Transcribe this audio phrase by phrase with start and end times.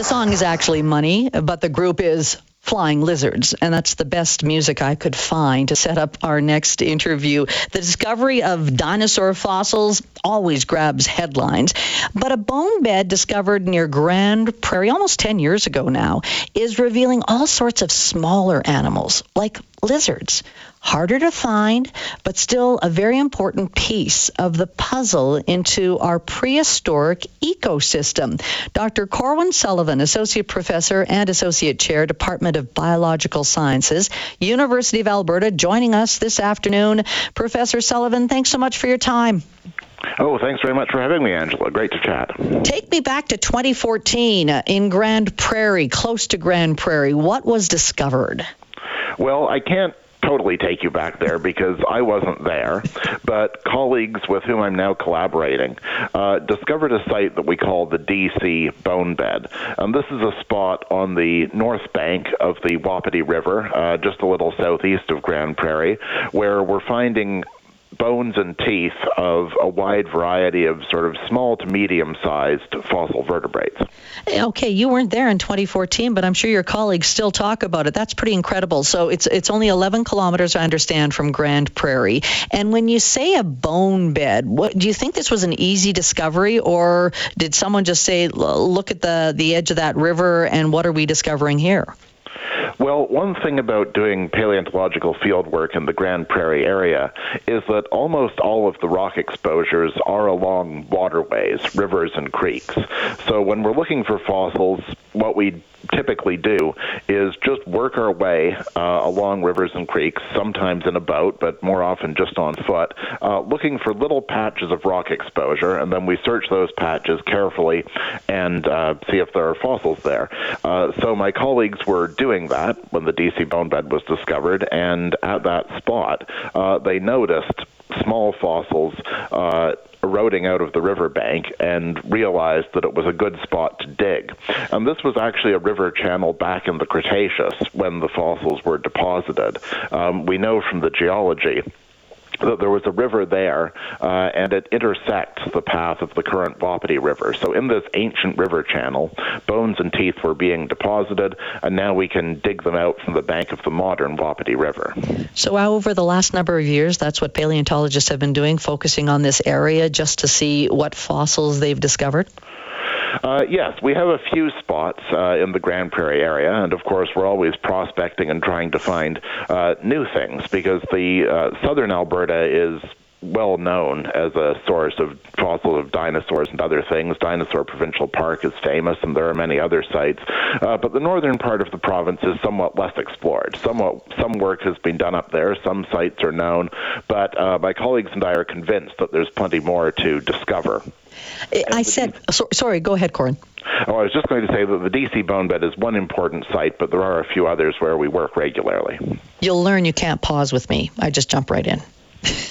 [0.00, 4.42] The song is actually Money, but the group is Flying Lizards, and that's the best
[4.42, 7.44] music I could find to set up our next interview.
[7.72, 11.74] The discovery of dinosaur fossils always grabs headlines,
[12.14, 16.22] but a bone bed discovered near Grande Prairie almost 10 years ago now
[16.54, 20.42] is revealing all sorts of smaller animals, like lizards.
[20.82, 21.90] Harder to find,
[22.24, 28.40] but still a very important piece of the puzzle into our prehistoric ecosystem.
[28.72, 29.06] Dr.
[29.06, 34.08] Corwin Sullivan, Associate Professor and Associate Chair, Department of Biological Sciences,
[34.38, 37.02] University of Alberta, joining us this afternoon.
[37.34, 39.42] Professor Sullivan, thanks so much for your time.
[40.18, 41.70] Oh, thanks very much for having me, Angela.
[41.70, 42.30] Great to chat.
[42.64, 47.14] Take me back to 2014 uh, in Grande Prairie, close to Grande Prairie.
[47.14, 48.46] What was discovered?
[49.20, 49.92] Well, I can't
[50.22, 52.82] totally take you back there because I wasn't there,
[53.22, 55.76] but colleagues with whom I'm now collaborating
[56.14, 59.48] uh, discovered a site that we call the DC Bone Bed.
[59.76, 64.22] And this is a spot on the north bank of the Wapiti River, uh, just
[64.22, 65.98] a little southeast of Grande Prairie,
[66.32, 67.44] where we're finding
[68.00, 73.22] bones and teeth of a wide variety of sort of small to medium sized fossil
[73.22, 73.76] vertebrates.
[74.26, 77.86] Eh, okay, you weren't there in 2014, but I'm sure your colleagues still talk about
[77.86, 77.94] it.
[77.94, 78.82] That's pretty incredible.
[78.84, 82.22] So it's it's only 11 kilometers, I understand, from Grande Prairie.
[82.50, 85.92] And when you say a bone bed, what do you think this was an easy
[85.92, 90.72] discovery, or did someone just say, look at the the edge of that river, and
[90.72, 91.94] what are we discovering here?
[92.80, 97.12] Well, one thing about doing paleontological field work in the Grande Prairie area
[97.46, 102.74] is that almost all of the rock exposures are along waterways, rivers, and creeks.
[103.28, 104.80] So when we're looking for fossils,
[105.12, 106.74] what we typically do
[107.08, 111.62] is just work our way uh, along rivers and creeks, sometimes in a boat, but
[111.62, 116.06] more often just on foot, uh, looking for little patches of rock exposure, and then
[116.06, 117.84] we search those patches carefully
[118.28, 120.30] and uh, see if there are fossils there.
[120.70, 125.16] Uh, so my colleagues were doing that when the DC bone bed was discovered, and
[125.20, 127.64] at that spot, uh, they noticed
[128.04, 128.94] small fossils
[129.32, 133.88] uh, eroding out of the riverbank and realized that it was a good spot to
[133.88, 134.32] dig.
[134.70, 138.78] And this was actually a river channel back in the Cretaceous when the fossils were
[138.78, 139.58] deposited.
[139.90, 141.62] Um, we know from the geology
[142.40, 146.60] that there was a river there, uh, and it intersects the path of the current
[146.60, 147.34] Wapiti River.
[147.34, 149.10] So, in this ancient river channel,
[149.46, 153.22] bones and teeth were being deposited, and now we can dig them out from the
[153.22, 154.94] bank of the modern Wapiti River.
[155.34, 159.22] So, over the last number of years, that's what paleontologists have been doing, focusing on
[159.22, 162.28] this area just to see what fossils they've discovered?
[163.22, 166.84] Uh, yes, we have a few spots uh, in the Grande Prairie area, and of
[166.84, 171.90] course, we're always prospecting and trying to find uh, new things because the uh, southern
[171.90, 172.82] Alberta is
[173.22, 177.16] well known as a source of fossils of dinosaurs and other things.
[177.18, 180.20] Dinosaur Provincial Park is famous, and there are many other sites.
[180.60, 183.56] Uh, but the northern part of the province is somewhat less explored.
[183.62, 185.56] Somewhat, some work has been done up there.
[185.62, 186.70] Some sites are known,
[187.08, 190.82] but uh, my colleagues and I are convinced that there's plenty more to discover.
[191.70, 193.36] I said, so, sorry, go ahead, Corwin.
[193.86, 196.46] Oh, I was just going to say that the DC bone bed is one important
[196.52, 199.18] site, but there are a few others where we work regularly.
[199.40, 200.90] You'll learn you can't pause with me.
[200.98, 201.82] I just jump right in.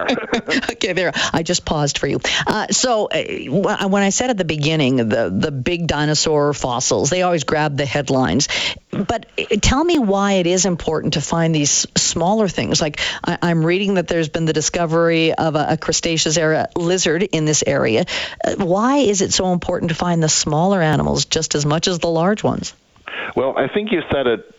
[0.70, 1.12] okay, there.
[1.32, 2.20] I just paused for you.
[2.46, 7.22] Uh, so, uh, when I said at the beginning, the the big dinosaur fossils, they
[7.22, 8.48] always grab the headlines.
[8.90, 12.80] But uh, tell me why it is important to find these smaller things.
[12.80, 17.22] Like I, am reading that there's been the discovery of a, a Cretaceous era lizard
[17.22, 18.04] in this area.
[18.44, 21.98] Uh, why is it so important to find the smaller animals just as much as
[21.98, 22.74] the large ones?
[23.34, 24.54] Well, I think you said it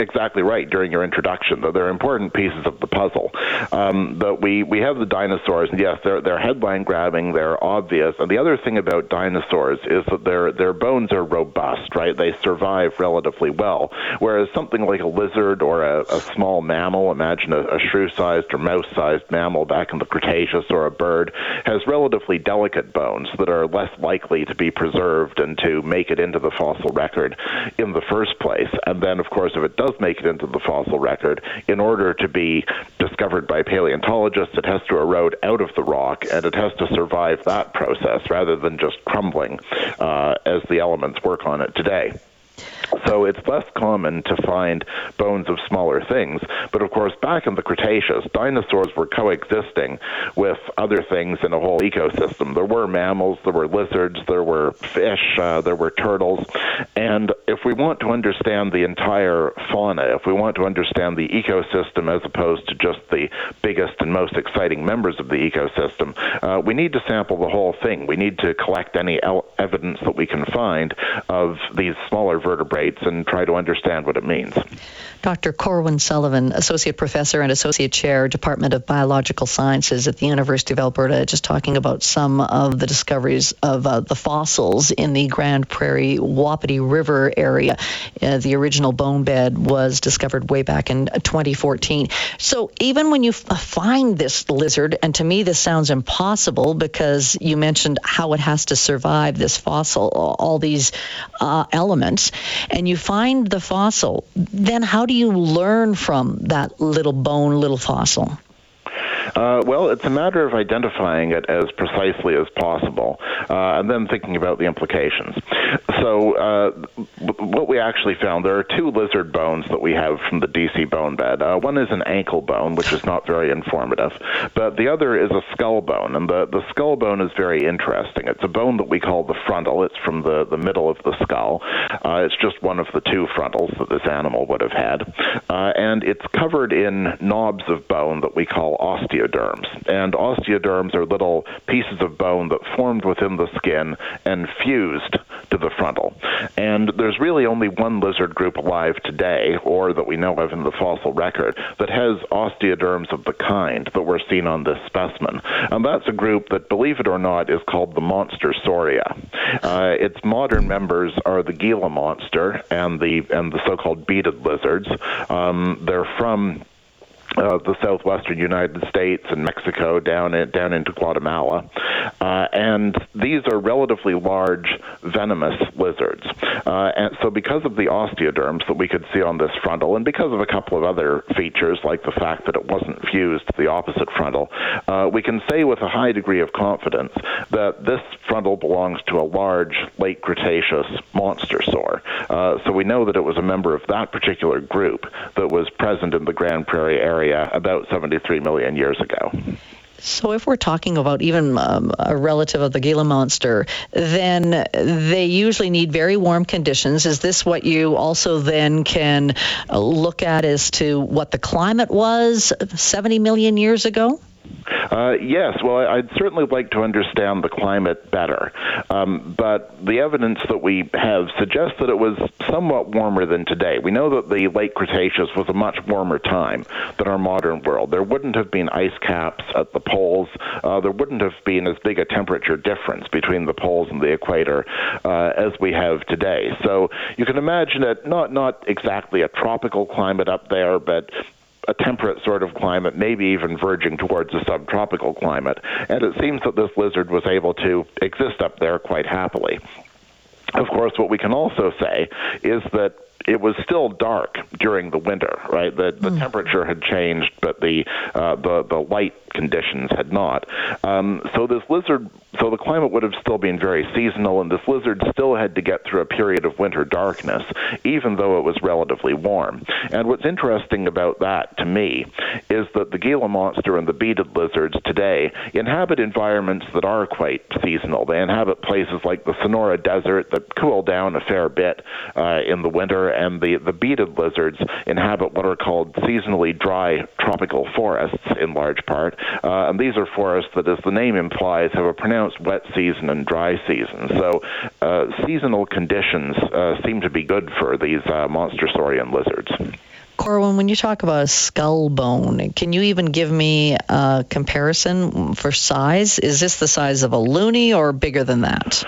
[0.00, 1.60] exactly right during your introduction.
[1.60, 3.30] Though they're important pieces of the puzzle.
[3.72, 7.32] Um, but we we have the dinosaurs, and yes, they're they're headline grabbing.
[7.32, 8.14] They're obvious.
[8.18, 11.94] And the other thing about dinosaurs is that their their bones are robust.
[11.94, 13.92] Right, they survive relatively well.
[14.18, 18.58] Whereas something like a lizard or a, a small mammal, imagine a, a shrew-sized or
[18.58, 21.32] mouse-sized mammal back in the Cretaceous, or a bird,
[21.64, 26.20] has relatively delicate bones that are less likely to be preserved and to make it
[26.20, 27.36] into the fossil record
[27.78, 28.68] in the first place.
[28.86, 32.14] And then, of course if it does make it into the fossil record, in order
[32.14, 32.64] to be
[32.98, 36.86] discovered by paleontologists, it has to erode out of the rock and it has to
[36.94, 39.58] survive that process rather than just crumbling
[39.98, 42.18] uh, as the elements work on it today.
[43.06, 44.84] So it's less common to find
[45.16, 46.40] bones of smaller things.
[46.72, 49.98] But of course, back in the Cretaceous, dinosaurs were coexisting
[50.36, 52.54] with other things in a whole ecosystem.
[52.54, 56.46] There were mammals, there were lizards, there were fish, uh, there were turtles.
[56.96, 61.28] And if we want to understand the entire fauna, if we want to understand the
[61.28, 63.28] ecosystem as opposed to just the
[63.62, 67.74] biggest and most exciting members of the ecosystem, uh, we need to sample the whole
[67.82, 68.06] thing.
[68.06, 70.94] We need to collect any el- evidence that we can find
[71.28, 74.54] of these smaller vertebrates and try to understand what it means.
[75.20, 75.52] Dr.
[75.52, 80.78] Corwin Sullivan, Associate Professor and Associate Chair, Department of Biological Sciences at the University of
[80.78, 85.68] Alberta, just talking about some of the discoveries of uh, the fossils in the Grande
[85.68, 87.76] Prairie Wapiti River area.
[88.22, 92.08] Uh, the original bone bed was discovered way back in 2014.
[92.38, 97.36] So even when you f- find this lizard, and to me this sounds impossible because
[97.40, 100.92] you mentioned how it has to survive this fossil, all these
[101.40, 102.30] uh, elements,
[102.70, 107.78] and you find the fossil, then how do you learn from that little bone, little
[107.78, 108.38] fossil?
[109.34, 114.06] Uh, well, it's a matter of identifying it as precisely as possible uh, and then
[114.06, 115.36] thinking about the implications.
[116.00, 116.70] So, uh,
[117.38, 120.88] what we actually found there are two lizard bones that we have from the DC
[120.90, 121.42] bone bed.
[121.42, 124.12] Uh, one is an ankle bone, which is not very informative,
[124.54, 126.14] but the other is a skull bone.
[126.14, 128.28] And the, the skull bone is very interesting.
[128.28, 131.16] It's a bone that we call the frontal, it's from the, the middle of the
[131.22, 131.60] skull.
[131.62, 135.02] Uh, it's just one of the two frontals that this animal would have had.
[135.48, 139.66] Uh, and it's covered in knobs of bone that we call osteoderms osteoderms.
[139.88, 145.18] And osteoderms are little pieces of bone that formed within the skin and fused
[145.50, 146.14] to the frontal.
[146.56, 150.64] And there's really only one lizard group alive today, or that we know of in
[150.64, 155.40] the fossil record, that has osteoderms of the kind that were seen on this specimen.
[155.70, 159.16] And that's a group that, believe it or not, is called the Monstersauria.
[159.62, 164.88] Uh, its modern members are the Gila monster and the and the so-called beaded lizards.
[165.28, 166.64] Um, they're from
[167.36, 171.68] uh, the southwestern United States and Mexico down in, down into Guatemala,
[173.28, 174.68] these are relatively large
[175.02, 176.24] venomous lizards.
[176.66, 180.04] Uh, and so, because of the osteoderms that we could see on this frontal, and
[180.04, 183.52] because of a couple of other features like the fact that it wasn't fused to
[183.58, 184.50] the opposite frontal,
[184.88, 187.12] uh, we can say with a high degree of confidence
[187.50, 192.00] that this frontal belongs to a large late Cretaceous monstersaur.
[192.30, 195.68] Uh, so we know that it was a member of that particular group that was
[195.70, 199.30] present in the Grande Prairie area about 73 million years ago.
[200.00, 205.26] So, if we're talking about even um, a relative of the Gila monster, then they
[205.26, 207.04] usually need very warm conditions.
[207.04, 209.34] Is this what you also then can
[209.72, 214.20] look at as to what the climate was 70 million years ago?
[214.70, 218.52] Uh, yes, well, I'd certainly like to understand the climate better.
[218.90, 222.18] Um, but the evidence that we have suggests that it was
[222.48, 223.78] somewhat warmer than today.
[223.78, 226.64] We know that the late Cretaceous was a much warmer time
[226.98, 227.90] than our modern world.
[227.90, 230.28] There wouldn't have been ice caps at the poles.
[230.62, 234.12] Uh, there wouldn't have been as big a temperature difference between the poles and the
[234.12, 234.64] equator
[235.04, 236.50] uh, as we have today.
[236.62, 241.10] So you can imagine it not not exactly a tropical climate up there, but
[241.68, 245.58] a temperate sort of climate, maybe even verging towards a subtropical climate.
[245.88, 249.60] And it seems that this lizard was able to exist up there quite happily.
[250.54, 252.08] Of course, what we can also say
[252.42, 252.94] is that
[253.26, 255.74] it was still dark during the winter, right?
[255.74, 256.18] The the mm.
[256.18, 257.84] temperature had changed, but the
[258.14, 260.48] uh, the the light conditions had not.
[260.82, 262.08] Um, so this lizard,
[262.40, 265.62] so the climate would have still been very seasonal, and this lizard still had to
[265.62, 267.42] get through a period of winter darkness,
[267.84, 269.64] even though it was relatively warm.
[269.90, 272.06] And what's interesting about that to me
[272.50, 277.42] is that the Gila monster and the beaded lizards today inhabit environments that are quite
[277.62, 278.04] seasonal.
[278.04, 281.82] They inhabit places like the Sonora Desert that cool down a fair bit
[282.16, 287.06] uh, in the winter, and the the beaded lizards inhabit what are called seasonally dry
[287.18, 289.16] tropical forests in large part.
[289.42, 293.10] Uh, and these are forests that, as the name implies, have a pronounced wet season
[293.10, 294.08] and dry season.
[294.08, 294.42] So
[294.80, 299.50] uh, seasonal conditions uh, seem to be good for these uh, monstersaurian lizards.
[300.16, 305.34] Corwin, when you talk about a skull bone, can you even give me a comparison
[305.34, 306.18] for size?
[306.18, 308.84] Is this the size of a loonie or bigger than that?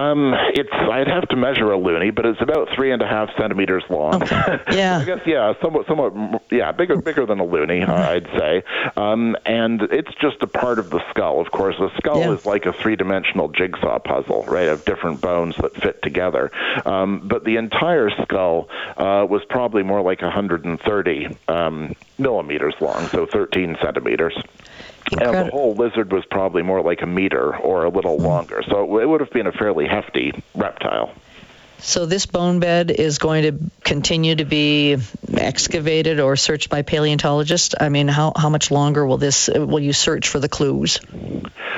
[0.00, 3.28] Um, it's I'd have to measure a loonie, but it's about three and a half
[3.38, 4.22] centimeters long.
[4.22, 4.58] Okay.
[4.70, 4.98] Yeah.
[4.98, 8.62] I guess yeah, somewhat somewhat yeah, bigger bigger than a loonie, uh, I'd say.
[8.96, 11.40] Um, and it's just a part of the skull.
[11.40, 12.32] Of course, the skull yeah.
[12.32, 16.50] is like a three-dimensional jigsaw puzzle, right, of different bones that fit together.
[16.86, 23.26] Um, but the entire skull uh, was probably more like 130 um, millimeters long, so
[23.26, 24.36] 13 centimeters.
[25.10, 25.38] Incredible.
[25.38, 28.22] And the whole lizard was probably more like a meter or a little mm.
[28.22, 28.62] longer.
[28.68, 31.12] So it would have been a fairly hefty reptile.
[31.78, 34.98] So this bone bed is going to continue to be
[35.32, 37.74] excavated or searched by paleontologists.
[37.78, 41.00] I mean, how, how much longer will this will you search for the clues?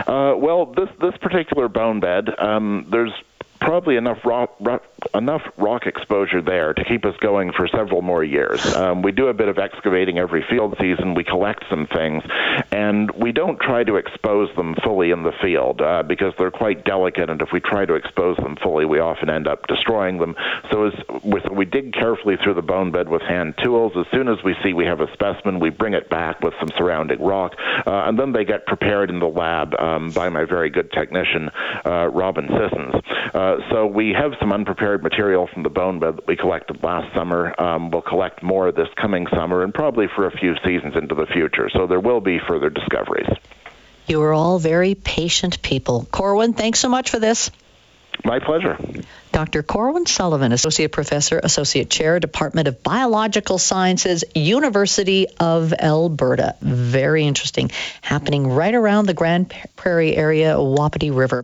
[0.07, 3.13] Uh, well, this this particular bone bed, um, there's
[3.63, 4.83] probably enough rock, rock,
[5.15, 8.75] enough rock exposure there to keep us going for several more years.
[8.75, 11.15] Um, we do a bit of excavating every field season.
[11.15, 12.23] We collect some things,
[12.71, 16.85] and we don't try to expose them fully in the field uh, because they're quite
[16.85, 17.31] delicate.
[17.31, 20.35] And if we try to expose them fully, we often end up destroying them.
[20.71, 23.93] So as with, we dig carefully through the bone bed with hand tools.
[23.97, 26.69] As soon as we see we have a specimen, we bring it back with some
[26.77, 27.55] surrounding rock,
[27.87, 31.51] uh, and then they get prepared in the lab um, by my very good technician,
[31.85, 32.95] uh, Robin Sissons.
[33.53, 37.15] Uh, so we have some unprepared material from the bone bed that we collected last
[37.15, 37.55] summer.
[37.61, 41.27] Um, we'll collect more this coming summer and probably for a few seasons into the
[41.27, 41.69] future.
[41.71, 43.29] So there will be further discoveries.
[44.07, 46.07] You are all very patient people.
[46.11, 47.51] Corwin, thanks so much for this.
[48.25, 48.79] My pleasure.
[49.33, 49.63] Dr.
[49.63, 56.55] Corwin Sullivan, Associate Professor, Associate Chair, Department of Biological Sciences, University of Alberta.
[56.61, 57.71] Very interesting.
[58.03, 61.41] Happening right around the Grande Prairie area, Wapiti River.